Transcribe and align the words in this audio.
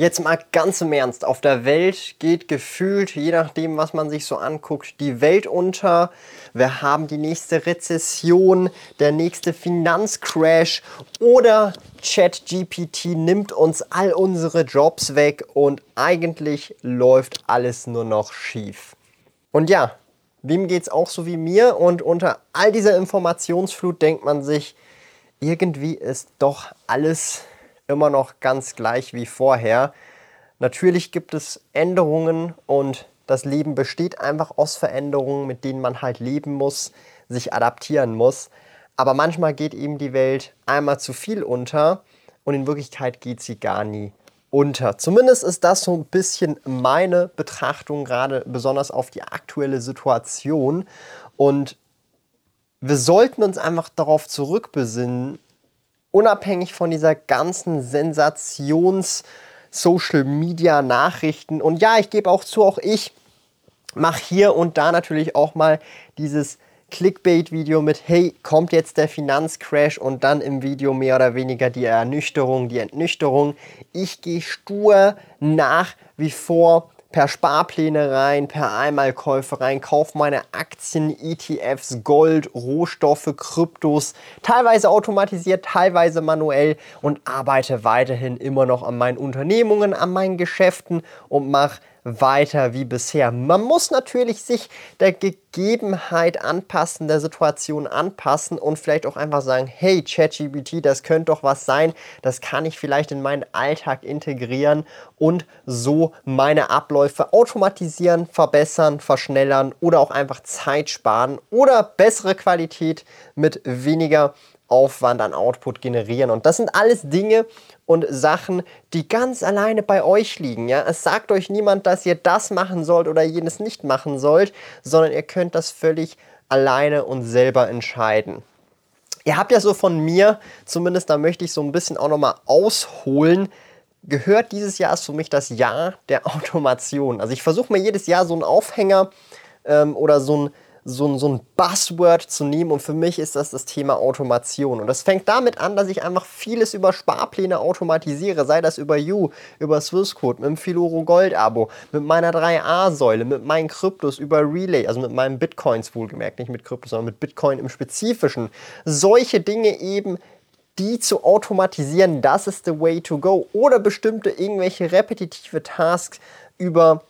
Jetzt 0.00 0.24
mal 0.24 0.38
ganz 0.50 0.80
im 0.80 0.94
Ernst. 0.94 1.26
Auf 1.26 1.42
der 1.42 1.66
Welt 1.66 2.14
geht 2.20 2.48
gefühlt, 2.48 3.14
je 3.14 3.32
nachdem, 3.32 3.76
was 3.76 3.92
man 3.92 4.08
sich 4.08 4.24
so 4.24 4.36
anguckt, 4.38 4.98
die 4.98 5.20
Welt 5.20 5.46
unter. 5.46 6.10
Wir 6.54 6.80
haben 6.80 7.06
die 7.06 7.18
nächste 7.18 7.66
Rezession, 7.66 8.70
der 8.98 9.12
nächste 9.12 9.52
Finanzcrash 9.52 10.80
oder 11.20 11.74
ChatGPT 12.02 13.14
nimmt 13.14 13.52
uns 13.52 13.82
all 13.92 14.14
unsere 14.14 14.62
Jobs 14.62 15.16
weg 15.16 15.44
und 15.52 15.82
eigentlich 15.96 16.74
läuft 16.80 17.44
alles 17.46 17.86
nur 17.86 18.04
noch 18.04 18.32
schief. 18.32 18.96
Und 19.52 19.68
ja, 19.68 19.96
wem 20.40 20.66
geht's 20.66 20.88
auch 20.88 21.10
so 21.10 21.26
wie 21.26 21.36
mir? 21.36 21.76
Und 21.76 22.00
unter 22.00 22.38
all 22.54 22.72
dieser 22.72 22.96
Informationsflut 22.96 24.00
denkt 24.00 24.24
man 24.24 24.42
sich, 24.42 24.74
irgendwie 25.40 25.92
ist 25.92 26.28
doch 26.38 26.72
alles 26.86 27.42
immer 27.90 28.10
noch 28.10 28.40
ganz 28.40 28.76
gleich 28.76 29.12
wie 29.12 29.26
vorher. 29.26 29.92
Natürlich 30.58 31.12
gibt 31.12 31.34
es 31.34 31.60
Änderungen 31.72 32.54
und 32.66 33.06
das 33.26 33.44
Leben 33.44 33.74
besteht 33.74 34.20
einfach 34.20 34.56
aus 34.56 34.76
Veränderungen, 34.76 35.46
mit 35.46 35.64
denen 35.64 35.80
man 35.80 36.02
halt 36.02 36.18
leben 36.18 36.54
muss, 36.54 36.92
sich 37.28 37.52
adaptieren 37.52 38.14
muss. 38.14 38.50
Aber 38.96 39.14
manchmal 39.14 39.54
geht 39.54 39.74
eben 39.74 39.98
die 39.98 40.12
Welt 40.12 40.54
einmal 40.66 40.98
zu 41.00 41.12
viel 41.12 41.42
unter 41.42 42.02
und 42.44 42.54
in 42.54 42.66
Wirklichkeit 42.66 43.20
geht 43.20 43.40
sie 43.40 43.58
gar 43.58 43.84
nie 43.84 44.12
unter. 44.50 44.98
Zumindest 44.98 45.44
ist 45.44 45.64
das 45.64 45.82
so 45.82 45.94
ein 45.94 46.04
bisschen 46.04 46.58
meine 46.64 47.28
Betrachtung, 47.28 48.04
gerade 48.04 48.42
besonders 48.46 48.90
auf 48.90 49.10
die 49.10 49.22
aktuelle 49.22 49.80
Situation. 49.80 50.86
Und 51.36 51.76
wir 52.80 52.96
sollten 52.96 53.42
uns 53.42 53.58
einfach 53.58 53.88
darauf 53.88 54.26
zurückbesinnen, 54.26 55.38
unabhängig 56.10 56.74
von 56.74 56.90
dieser 56.90 57.14
ganzen 57.14 57.82
Sensations- 57.82 59.22
Social 59.70 60.24
Media 60.24 60.82
Nachrichten. 60.82 61.62
Und 61.62 61.80
ja, 61.80 61.98
ich 61.98 62.10
gebe 62.10 62.30
auch 62.30 62.44
zu, 62.44 62.64
auch 62.64 62.78
ich 62.78 63.12
mache 63.94 64.20
hier 64.20 64.56
und 64.56 64.78
da 64.78 64.92
natürlich 64.92 65.36
auch 65.36 65.54
mal 65.54 65.78
dieses 66.18 66.58
Clickbait-Video 66.90 67.82
mit, 67.82 68.02
hey, 68.06 68.34
kommt 68.42 68.72
jetzt 68.72 68.96
der 68.96 69.08
Finanzcrash 69.08 69.98
und 69.98 70.24
dann 70.24 70.40
im 70.40 70.62
Video 70.62 70.92
mehr 70.92 71.16
oder 71.16 71.34
weniger 71.36 71.70
die 71.70 71.84
Ernüchterung, 71.84 72.68
die 72.68 72.80
Entnüchterung. 72.80 73.54
Ich 73.92 74.20
gehe 74.20 74.42
stur 74.42 75.16
nach 75.38 75.94
wie 76.16 76.32
vor 76.32 76.90
per 77.12 77.26
Sparpläne 77.26 78.10
rein, 78.12 78.46
per 78.46 78.72
Einmalkäufe 78.76 79.60
rein, 79.60 79.80
kaufe 79.80 80.16
meine 80.16 80.42
Aktien, 80.52 81.16
ETFs, 81.18 81.98
Gold, 82.04 82.54
Rohstoffe, 82.54 83.34
Kryptos, 83.36 84.14
teilweise 84.42 84.88
automatisiert, 84.88 85.64
teilweise 85.64 86.20
manuell 86.20 86.76
und 87.02 87.20
arbeite 87.24 87.82
weiterhin 87.82 88.36
immer 88.36 88.64
noch 88.64 88.84
an 88.84 88.96
meinen 88.96 89.18
Unternehmungen, 89.18 89.92
an 89.92 90.12
meinen 90.12 90.36
Geschäften 90.38 91.02
und 91.28 91.50
mache 91.50 91.80
weiter 92.04 92.72
wie 92.72 92.84
bisher. 92.84 93.30
Man 93.32 93.62
muss 93.62 93.90
natürlich 93.90 94.42
sich 94.42 94.68
der 95.00 95.12
Gegebenheit 95.12 96.42
anpassen, 96.42 97.08
der 97.08 97.20
Situation 97.20 97.86
anpassen 97.86 98.58
und 98.58 98.78
vielleicht 98.78 99.06
auch 99.06 99.16
einfach 99.16 99.42
sagen, 99.42 99.66
hey 99.66 100.02
ChatGPT, 100.02 100.84
das 100.84 101.02
könnte 101.02 101.32
doch 101.32 101.42
was 101.42 101.64
sein, 101.64 101.92
das 102.22 102.40
kann 102.40 102.64
ich 102.64 102.78
vielleicht 102.78 103.12
in 103.12 103.22
meinen 103.22 103.44
Alltag 103.52 104.04
integrieren 104.04 104.84
und 105.16 105.44
so 105.66 106.12
meine 106.24 106.70
Abläufe 106.70 107.32
automatisieren, 107.32 108.26
verbessern, 108.26 109.00
verschnellern 109.00 109.74
oder 109.80 110.00
auch 110.00 110.10
einfach 110.10 110.40
Zeit 110.42 110.90
sparen 110.90 111.38
oder 111.50 111.82
bessere 111.82 112.34
Qualität 112.34 113.04
mit 113.34 113.60
weniger 113.64 114.34
Aufwand 114.70 115.20
an 115.20 115.34
Output 115.34 115.82
generieren. 115.82 116.30
Und 116.30 116.46
das 116.46 116.56
sind 116.56 116.74
alles 116.74 117.02
Dinge 117.02 117.44
und 117.86 118.06
Sachen, 118.08 118.62
die 118.94 119.08
ganz 119.08 119.42
alleine 119.42 119.82
bei 119.82 120.02
euch 120.02 120.38
liegen. 120.38 120.68
Ja? 120.68 120.84
Es 120.86 121.02
sagt 121.02 121.32
euch 121.32 121.50
niemand, 121.50 121.86
dass 121.86 122.06
ihr 122.06 122.14
das 122.14 122.50
machen 122.50 122.84
sollt 122.84 123.08
oder 123.08 123.22
jenes 123.22 123.60
nicht 123.60 123.84
machen 123.84 124.18
sollt, 124.18 124.52
sondern 124.82 125.12
ihr 125.12 125.22
könnt 125.22 125.54
das 125.54 125.70
völlig 125.70 126.16
alleine 126.48 127.04
und 127.04 127.24
selber 127.24 127.68
entscheiden. 127.68 128.42
Ihr 129.24 129.36
habt 129.36 129.52
ja 129.52 129.60
so 129.60 129.74
von 129.74 129.98
mir, 129.98 130.40
zumindest 130.64 131.10
da 131.10 131.18
möchte 131.18 131.44
ich 131.44 131.52
so 131.52 131.62
ein 131.62 131.72
bisschen 131.72 131.96
auch 131.96 132.08
nochmal 132.08 132.34
ausholen, 132.46 133.48
gehört 134.02 134.52
dieses 134.52 134.78
Jahr 134.78 134.94
ist 134.94 135.04
für 135.04 135.12
mich 135.12 135.28
das 135.28 135.50
Jahr 135.50 135.94
der 136.08 136.26
Automation. 136.34 137.20
Also 137.20 137.32
ich 137.32 137.42
versuche 137.42 137.72
mir 137.72 137.80
jedes 137.80 138.06
Jahr 138.06 138.24
so 138.24 138.34
einen 138.34 138.44
Aufhänger 138.44 139.10
ähm, 139.64 139.96
oder 139.96 140.20
so 140.20 140.36
ein 140.46 140.50
so, 140.90 141.06
ein, 141.06 141.18
so 141.18 141.28
ein 141.28 141.40
Buzzword 141.56 142.22
zu 142.22 142.44
nehmen 142.44 142.70
und 142.70 142.80
für 142.80 142.94
mich 142.94 143.18
ist 143.18 143.36
das 143.36 143.50
das 143.50 143.64
Thema 143.64 143.96
Automation. 143.96 144.80
Und 144.80 144.86
das 144.86 145.02
fängt 145.02 145.28
damit 145.28 145.58
an, 145.58 145.76
dass 145.76 145.88
ich 145.88 146.02
einfach 146.02 146.24
vieles 146.24 146.74
über 146.74 146.92
Sparpläne 146.92 147.58
automatisiere, 147.58 148.44
sei 148.44 148.60
das 148.60 148.78
über 148.78 148.96
You, 148.96 149.30
über 149.58 149.80
Swissquote, 149.80 150.40
mit 150.40 150.48
dem 150.48 150.56
Filoro 150.56 151.04
Gold 151.04 151.34
Abo, 151.34 151.68
mit 151.92 152.02
meiner 152.02 152.30
3A-Säule, 152.30 153.24
mit 153.24 153.44
meinen 153.44 153.68
Kryptos, 153.68 154.18
über 154.18 154.40
Relay, 154.40 154.86
also 154.86 155.00
mit 155.00 155.12
meinen 155.12 155.38
Bitcoins 155.38 155.94
wohlgemerkt, 155.94 156.38
nicht 156.38 156.50
mit 156.50 156.64
Kryptos, 156.64 156.90
sondern 156.90 157.06
mit 157.06 157.20
Bitcoin 157.20 157.58
im 157.58 157.68
Spezifischen. 157.68 158.50
Solche 158.84 159.40
Dinge 159.40 159.80
eben 159.80 160.18
die 160.78 160.98
zu 160.98 161.24
automatisieren, 161.24 162.22
das 162.22 162.46
ist 162.46 162.64
the 162.64 162.80
way 162.80 163.00
to 163.00 163.18
go. 163.18 163.46
Oder 163.52 163.78
bestimmte 163.78 164.30
irgendwelche 164.30 164.90
repetitive 164.90 165.62
Tasks 165.62 166.20
über 166.58 167.02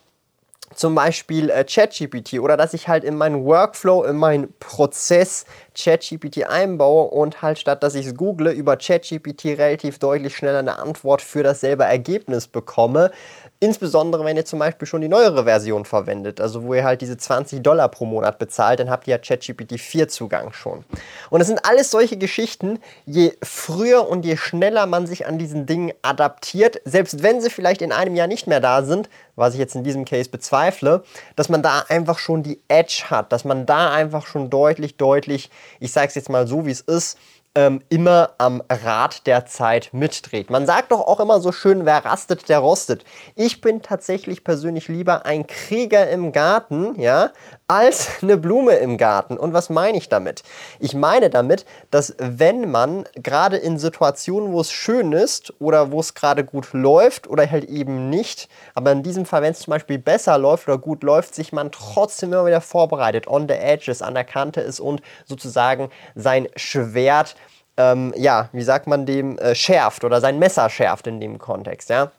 zum 0.75 0.95
Beispiel 0.95 1.49
äh, 1.49 1.63
ChatGPT 1.63 2.39
oder 2.39 2.57
dass 2.57 2.73
ich 2.73 2.87
halt 2.87 3.03
in 3.03 3.15
meinen 3.15 3.45
Workflow, 3.45 4.03
in 4.03 4.15
meinen 4.15 4.53
Prozess 4.59 5.45
ChatGPT 5.77 6.45
einbaue 6.47 7.09
und 7.09 7.41
halt 7.41 7.59
statt 7.59 7.83
dass 7.83 7.95
ich 7.95 8.07
es 8.07 8.15
google, 8.15 8.51
über 8.51 8.77
ChatGPT 8.77 9.57
relativ 9.57 9.99
deutlich 9.99 10.35
schneller 10.35 10.59
eine 10.59 10.79
Antwort 10.79 11.21
für 11.21 11.43
dasselbe 11.43 11.83
Ergebnis 11.83 12.47
bekomme. 12.47 13.11
Insbesondere 13.59 14.25
wenn 14.25 14.37
ihr 14.37 14.45
zum 14.45 14.59
Beispiel 14.59 14.87
schon 14.87 15.01
die 15.01 15.07
neuere 15.07 15.43
Version 15.43 15.85
verwendet, 15.85 16.41
also 16.41 16.63
wo 16.63 16.73
ihr 16.73 16.83
halt 16.83 17.01
diese 17.01 17.17
20 17.17 17.61
Dollar 17.61 17.89
pro 17.89 18.05
Monat 18.05 18.39
bezahlt, 18.39 18.79
dann 18.79 18.89
habt 18.89 19.07
ihr 19.07 19.11
ja 19.11 19.17
ChatGPT 19.19 19.79
4 19.79 20.07
Zugang 20.07 20.51
schon. 20.51 20.83
Und 21.29 21.41
es 21.41 21.47
sind 21.47 21.63
alles 21.63 21.91
solche 21.91 22.17
Geschichten, 22.17 22.79
je 23.05 23.33
früher 23.43 24.07
und 24.07 24.25
je 24.25 24.35
schneller 24.35 24.87
man 24.87 25.05
sich 25.05 25.27
an 25.27 25.37
diesen 25.37 25.67
Dingen 25.67 25.93
adaptiert, 26.01 26.81
selbst 26.85 27.21
wenn 27.21 27.39
sie 27.39 27.49
vielleicht 27.49 27.81
in 27.81 27.91
einem 27.91 28.15
Jahr 28.15 28.27
nicht 28.27 28.47
mehr 28.47 28.59
da 28.59 28.83
sind, 28.83 29.09
was 29.35 29.53
ich 29.53 29.59
jetzt 29.59 29.75
in 29.75 29.83
diesem 29.83 30.05
Case 30.05 30.29
bezweifle, 30.29 31.03
dass 31.35 31.49
man 31.49 31.61
da 31.61 31.83
einfach 31.89 32.19
schon 32.19 32.43
die 32.43 32.61
Edge 32.67 33.05
hat, 33.09 33.31
dass 33.31 33.45
man 33.45 33.65
da 33.65 33.91
einfach 33.91 34.25
schon 34.25 34.49
deutlich, 34.49 34.97
deutlich, 34.97 35.49
ich 35.79 35.91
sage 35.91 36.07
es 36.07 36.15
jetzt 36.15 36.29
mal 36.29 36.47
so, 36.47 36.65
wie 36.65 36.71
es 36.71 36.81
ist, 36.81 37.17
ähm, 37.53 37.81
immer 37.89 38.31
am 38.37 38.63
Rad 38.69 39.27
der 39.27 39.45
Zeit 39.45 39.89
mitdreht. 39.91 40.49
Man 40.49 40.65
sagt 40.65 40.91
doch 40.91 41.01
auch 41.01 41.19
immer 41.19 41.41
so 41.41 41.51
schön, 41.51 41.85
wer 41.85 42.05
rastet, 42.05 42.47
der 42.47 42.59
rostet. 42.59 43.03
Ich 43.35 43.59
bin 43.59 43.81
tatsächlich 43.81 44.43
persönlich 44.43 44.87
lieber 44.87 45.25
ein 45.25 45.47
Krieger 45.47 46.09
im 46.09 46.31
Garten, 46.31 46.99
ja, 46.99 47.31
als 47.71 48.21
eine 48.21 48.35
Blume 48.35 48.73
im 48.73 48.97
Garten. 48.97 49.37
Und 49.37 49.53
was 49.53 49.69
meine 49.69 49.97
ich 49.97 50.09
damit? 50.09 50.43
Ich 50.81 50.93
meine 50.93 51.29
damit, 51.29 51.65
dass 51.89 52.13
wenn 52.17 52.69
man 52.69 53.05
gerade 53.15 53.55
in 53.55 53.79
Situationen, 53.79 54.51
wo 54.51 54.59
es 54.59 54.73
schön 54.73 55.13
ist 55.13 55.53
oder 55.59 55.89
wo 55.93 56.01
es 56.01 56.13
gerade 56.13 56.43
gut 56.43 56.73
läuft 56.73 57.29
oder 57.29 57.49
halt 57.49 57.63
eben 57.63 58.09
nicht, 58.09 58.49
aber 58.75 58.91
in 58.91 59.03
diesem 59.03 59.25
Fall, 59.25 59.41
wenn 59.41 59.53
es 59.53 59.61
zum 59.61 59.71
Beispiel 59.71 59.99
besser 59.99 60.37
läuft 60.37 60.67
oder 60.67 60.77
gut 60.77 61.01
läuft, 61.01 61.33
sich 61.33 61.53
man 61.53 61.71
trotzdem 61.71 62.33
immer 62.33 62.45
wieder 62.45 62.59
vorbereitet, 62.59 63.27
on 63.27 63.47
the 63.47 63.55
edges, 63.55 64.01
an 64.01 64.15
der 64.15 64.25
Kante 64.25 64.59
ist 64.59 64.81
und 64.81 65.01
sozusagen 65.25 65.89
sein 66.13 66.49
Schwert 66.57 67.37
ähm, 67.77 68.13
ja, 68.17 68.49
wie 68.51 68.63
sagt 68.63 68.85
man 68.87 69.05
dem, 69.05 69.37
äh, 69.37 69.55
schärft 69.55 70.03
oder 70.03 70.19
sein 70.19 70.39
Messer 70.39 70.69
schärft 70.69 71.07
in 71.07 71.21
dem 71.21 71.39
Kontext, 71.39 71.89
ja. 71.89 72.11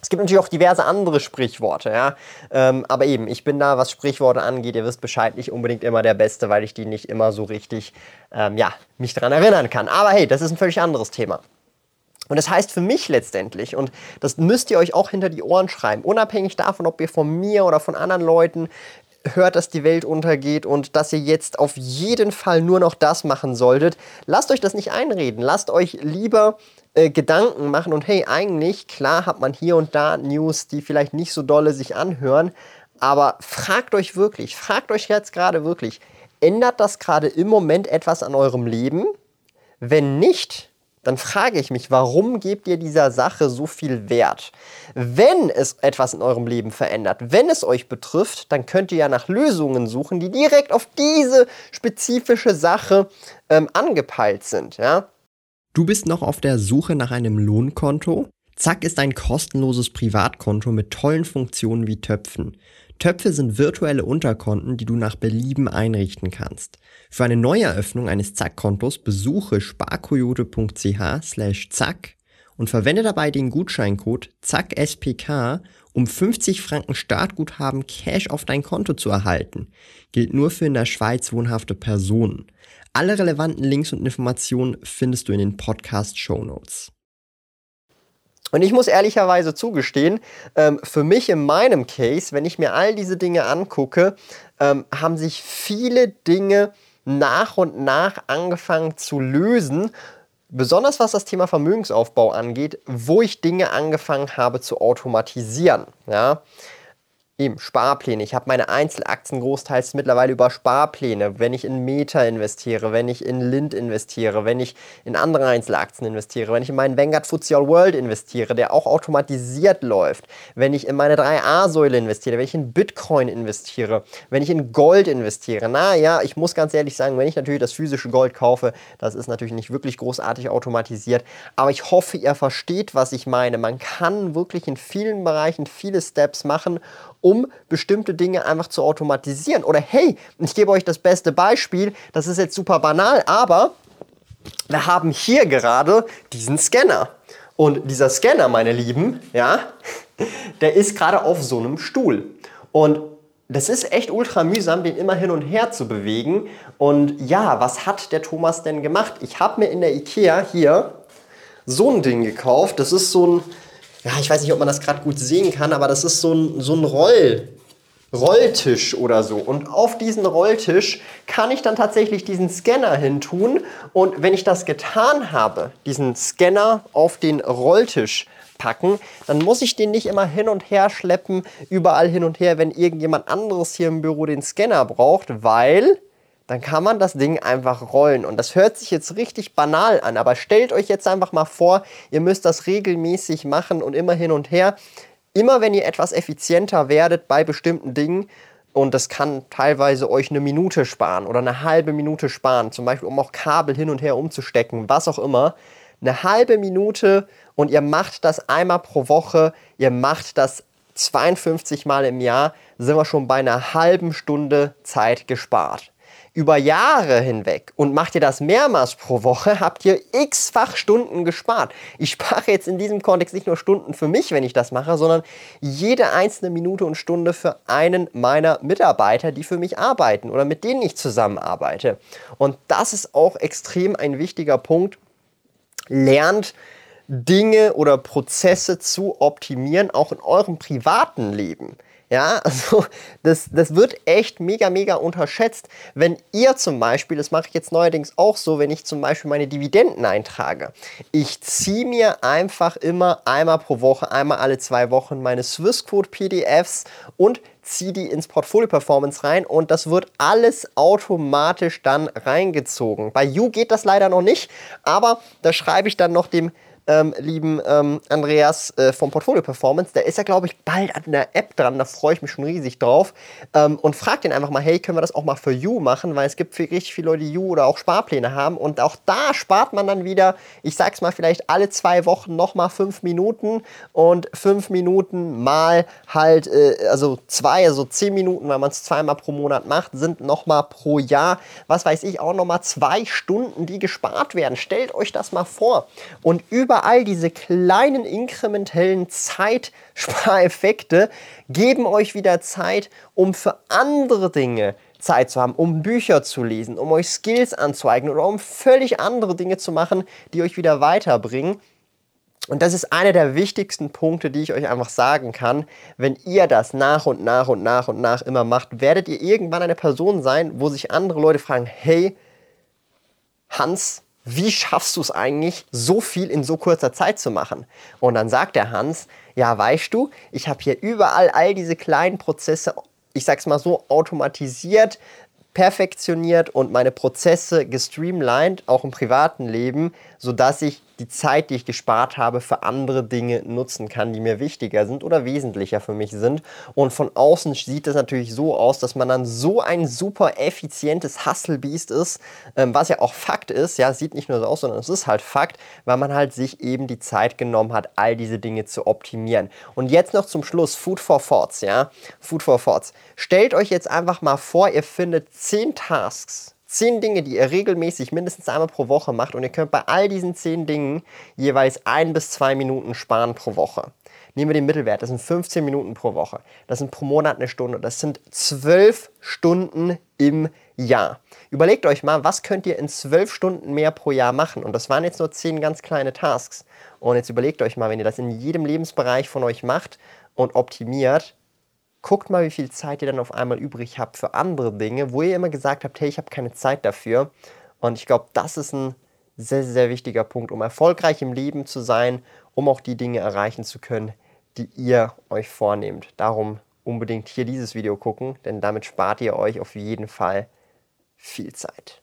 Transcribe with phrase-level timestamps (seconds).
[0.00, 2.16] Es gibt natürlich auch diverse andere Sprichworte, ja.
[2.50, 6.02] Ähm, aber eben, ich bin da, was Sprichworte angeht, ihr wisst Bescheid, nicht unbedingt immer
[6.02, 7.92] der Beste, weil ich die nicht immer so richtig,
[8.30, 9.88] ähm, ja, mich daran erinnern kann.
[9.88, 11.40] Aber hey, das ist ein völlig anderes Thema.
[12.28, 13.90] Und das heißt für mich letztendlich, und
[14.20, 17.64] das müsst ihr euch auch hinter die Ohren schreiben, unabhängig davon, ob ihr von mir
[17.64, 18.68] oder von anderen Leuten
[19.34, 23.24] hört, dass die Welt untergeht und dass ihr jetzt auf jeden Fall nur noch das
[23.24, 23.96] machen solltet.
[24.26, 25.42] Lasst euch das nicht einreden.
[25.42, 26.58] Lasst euch lieber
[26.94, 31.14] äh, Gedanken machen und hey, eigentlich, klar hat man hier und da News, die vielleicht
[31.14, 32.52] nicht so dolle sich anhören,
[32.98, 36.00] aber fragt euch wirklich, fragt euch jetzt gerade wirklich,
[36.40, 39.06] ändert das gerade im Moment etwas an eurem Leben?
[39.80, 40.70] Wenn nicht,
[41.08, 44.52] dann frage ich mich, warum gebt ihr dieser Sache so viel Wert?
[44.92, 49.08] Wenn es etwas in eurem Leben verändert, wenn es euch betrifft, dann könnt ihr ja
[49.08, 53.08] nach Lösungen suchen, die direkt auf diese spezifische Sache
[53.48, 54.76] ähm, angepeilt sind.
[54.76, 55.08] Ja?
[55.72, 58.28] Du bist noch auf der Suche nach einem Lohnkonto?
[58.54, 62.58] Zack ist ein kostenloses Privatkonto mit tollen Funktionen wie Töpfen.
[62.98, 66.78] Töpfe sind virtuelle Unterkonten, die du nach Belieben einrichten kannst.
[67.10, 72.16] Für eine Neueröffnung eines Zack-Kontos besuche sparkoyote.ch slash zack
[72.56, 75.62] und verwende dabei den Gutscheincode ZACKSPK,
[75.92, 79.68] um 50 Franken Startguthaben Cash auf dein Konto zu erhalten.
[80.12, 82.46] Gilt nur für in der Schweiz wohnhafte Personen.
[82.92, 86.90] Alle relevanten Links und Informationen findest du in den Podcast-Show Notes.
[88.50, 90.20] Und ich muss ehrlicherweise zugestehen,
[90.56, 94.16] ähm, für mich in meinem Case, wenn ich mir all diese Dinge angucke,
[94.60, 96.72] ähm, haben sich viele Dinge
[97.04, 99.90] nach und nach angefangen zu lösen,
[100.50, 105.86] besonders was das Thema Vermögensaufbau angeht, wo ich Dinge angefangen habe zu automatisieren.
[106.06, 106.42] Ja?
[107.40, 108.24] Eben, Sparpläne.
[108.24, 111.38] Ich habe meine Einzelaktien großteils mittlerweile über Sparpläne.
[111.38, 114.74] Wenn ich in Meta investiere, wenn ich in Lind investiere, wenn ich
[115.04, 118.86] in andere Einzelaktien investiere, wenn ich in meinen Vanguard FTSE All World investiere, der auch
[118.86, 120.26] automatisiert läuft,
[120.56, 125.06] wenn ich in meine 3A-Säule investiere, wenn ich in Bitcoin investiere, wenn ich in Gold
[125.06, 125.68] investiere.
[125.68, 129.14] Na ja, ich muss ganz ehrlich sagen, wenn ich natürlich das physische Gold kaufe, das
[129.14, 131.22] ist natürlich nicht wirklich großartig automatisiert.
[131.54, 133.58] Aber ich hoffe, ihr versteht, was ich meine.
[133.58, 136.80] Man kann wirklich in vielen Bereichen viele Steps machen
[137.20, 139.64] um bestimmte Dinge einfach zu automatisieren.
[139.64, 143.72] Oder hey, ich gebe euch das beste Beispiel, das ist jetzt super banal, aber
[144.68, 147.10] wir haben hier gerade diesen Scanner.
[147.56, 149.60] Und dieser Scanner, meine Lieben, ja,
[150.60, 152.24] der ist gerade auf so einem Stuhl.
[152.72, 153.00] Und
[153.48, 156.48] das ist echt ultra mühsam, den immer hin und her zu bewegen.
[156.76, 159.14] Und ja, was hat der Thomas denn gemacht?
[159.20, 160.92] Ich habe mir in der Ikea hier
[161.64, 162.78] so ein Ding gekauft.
[162.78, 163.42] Das ist so ein,
[164.08, 166.32] ja, ich weiß nicht, ob man das gerade gut sehen kann, aber das ist so
[166.32, 167.48] ein, so ein Roll,
[168.10, 169.36] Rolltisch oder so.
[169.36, 173.60] Und auf diesen Rolltisch kann ich dann tatsächlich diesen Scanner hin tun.
[173.92, 178.26] Und wenn ich das getan habe, diesen Scanner auf den Rolltisch
[178.56, 182.56] packen, dann muss ich den nicht immer hin und her schleppen, überall hin und her,
[182.56, 185.98] wenn irgendjemand anderes hier im Büro den Scanner braucht, weil
[186.48, 188.24] dann kann man das Ding einfach rollen.
[188.24, 191.84] Und das hört sich jetzt richtig banal an, aber stellt euch jetzt einfach mal vor,
[192.10, 194.74] ihr müsst das regelmäßig machen und immer hin und her.
[195.34, 198.28] Immer wenn ihr etwas effizienter werdet bei bestimmten Dingen,
[198.72, 203.08] und das kann teilweise euch eine Minute sparen oder eine halbe Minute sparen, zum Beispiel
[203.08, 205.54] um auch Kabel hin und her umzustecken, was auch immer.
[206.00, 212.04] Eine halbe Minute und ihr macht das einmal pro Woche, ihr macht das 52 Mal
[212.04, 215.90] im Jahr, sind wir schon bei einer halben Stunde Zeit gespart
[216.34, 221.72] über Jahre hinweg und macht ihr das mehrmals pro Woche, habt ihr x-fach Stunden gespart.
[221.98, 224.96] Ich spare jetzt in diesem Kontext nicht nur Stunden für mich, wenn ich das mache,
[224.96, 225.22] sondern
[225.60, 230.64] jede einzelne Minute und Stunde für einen meiner Mitarbeiter, die für mich arbeiten oder mit
[230.64, 231.98] denen ich zusammenarbeite.
[232.38, 234.98] Und das ist auch extrem ein wichtiger Punkt.
[235.88, 236.54] Lernt
[237.08, 241.78] Dinge oder Prozesse zu optimieren, auch in eurem privaten Leben.
[242.10, 242.84] Ja, also
[243.22, 245.68] das, das wird echt mega, mega unterschätzt.
[245.94, 249.28] Wenn ihr zum Beispiel, das mache ich jetzt neuerdings auch so, wenn ich zum Beispiel
[249.28, 250.72] meine Dividenden eintrage.
[251.12, 256.84] Ich ziehe mir einfach immer einmal pro Woche, einmal alle zwei Wochen meine Swissquote-PDFs
[257.16, 263.12] und ziehe die ins Portfolio Performance rein und das wird alles automatisch dann reingezogen.
[263.12, 264.50] Bei You geht das leider noch nicht,
[264.82, 266.50] aber da schreibe ich dann noch dem
[266.88, 269.92] ähm, lieben ähm, Andreas äh, vom Portfolio Performance.
[269.92, 271.78] Der ist ja, glaube ich, bald an der App dran.
[271.78, 273.14] Da freue ich mich schon riesig drauf.
[273.54, 276.16] Ähm, und fragt ihn einfach mal, hey, können wir das auch mal für You machen?
[276.16, 278.56] Weil es gibt richtig viele Leute, die You oder auch Sparpläne haben.
[278.56, 282.70] Und auch da spart man dann wieder, ich sag's mal, vielleicht alle zwei Wochen nochmal
[282.70, 283.62] fünf Minuten.
[283.92, 289.16] Und fünf Minuten mal halt, äh, also zwei, also zehn Minuten, weil man es zweimal
[289.16, 293.78] pro Monat macht, sind nochmal pro Jahr, was weiß ich, auch nochmal zwei Stunden, die
[293.78, 294.56] gespart werden.
[294.56, 295.86] Stellt euch das mal vor.
[296.22, 301.10] Und über überall diese kleinen inkrementellen Zeitspareffekte
[301.48, 306.78] geben euch wieder Zeit, um für andere Dinge Zeit zu haben, um Bücher zu lesen,
[306.78, 311.60] um euch Skills anzueignen oder um völlig andere Dinge zu machen, die euch wieder weiterbringen.
[312.46, 315.66] Und das ist einer der wichtigsten Punkte, die ich euch einfach sagen kann.
[315.96, 319.62] Wenn ihr das nach und nach und nach und nach immer macht, werdet ihr irgendwann
[319.62, 322.16] eine Person sein, wo sich andere Leute fragen, hey,
[323.50, 327.66] Hans, wie schaffst du es eigentlich, so viel in so kurzer Zeit zu machen?
[328.00, 332.18] Und dann sagt der Hans, ja, weißt du, ich habe hier überall all diese kleinen
[332.18, 332.74] Prozesse,
[333.14, 334.98] ich sag's mal so, automatisiert,
[335.54, 341.64] perfektioniert und meine Prozesse gestreamlined, auch im privaten Leben, sodass ich die Zeit, die ich
[341.64, 346.10] gespart habe, für andere Dinge nutzen kann, die mir wichtiger sind oder wesentlicher für mich
[346.10, 346.42] sind.
[346.74, 351.24] Und von außen sieht es natürlich so aus, dass man dann so ein super effizientes
[351.24, 352.20] Hustlebeast ist,
[352.56, 353.78] ähm, was ja auch Fakt ist.
[353.78, 356.60] Ja, sieht nicht nur so aus, sondern es ist halt Fakt, weil man halt sich
[356.60, 359.50] eben die Zeit genommen hat, all diese Dinge zu optimieren.
[359.74, 361.90] Und jetzt noch zum Schluss Food for Thoughts, ja?
[362.20, 362.92] Food for Thoughts.
[363.14, 368.12] Stellt euch jetzt einfach mal vor, ihr findet 10 Tasks, zehn Dinge, die ihr regelmäßig
[368.12, 371.02] mindestens einmal pro Woche macht und ihr könnt bei all diesen zehn Dingen
[371.34, 373.90] jeweils ein bis zwei Minuten sparen pro Woche.
[374.34, 376.40] Nehmen wir den Mittelwert, das sind 15 Minuten pro Woche.
[376.66, 377.80] Das sind pro Monat eine Stunde.
[377.80, 381.18] Das sind zwölf Stunden im Jahr.
[381.50, 384.62] Überlegt euch mal, was könnt ihr in zwölf Stunden mehr pro Jahr machen?
[384.62, 386.66] Und das waren jetzt nur zehn ganz kleine Tasks.
[387.00, 389.98] Und jetzt überlegt euch mal, wenn ihr das in jedem Lebensbereich von euch macht
[390.34, 391.34] und optimiert,
[392.02, 395.22] guckt mal, wie viel Zeit ihr dann auf einmal übrig habt für andere Dinge, wo
[395.22, 397.30] ihr immer gesagt habt, hey, ich habe keine Zeit dafür.
[397.80, 398.94] Und ich glaube, das ist ein
[399.36, 402.24] sehr, sehr wichtiger Punkt, um erfolgreich im Leben zu sein,
[402.54, 404.12] um auch die Dinge erreichen zu können,
[404.56, 406.08] die ihr euch vornehmt.
[406.16, 410.48] Darum unbedingt hier dieses Video gucken, denn damit spart ihr euch auf jeden Fall
[411.16, 412.02] viel Zeit.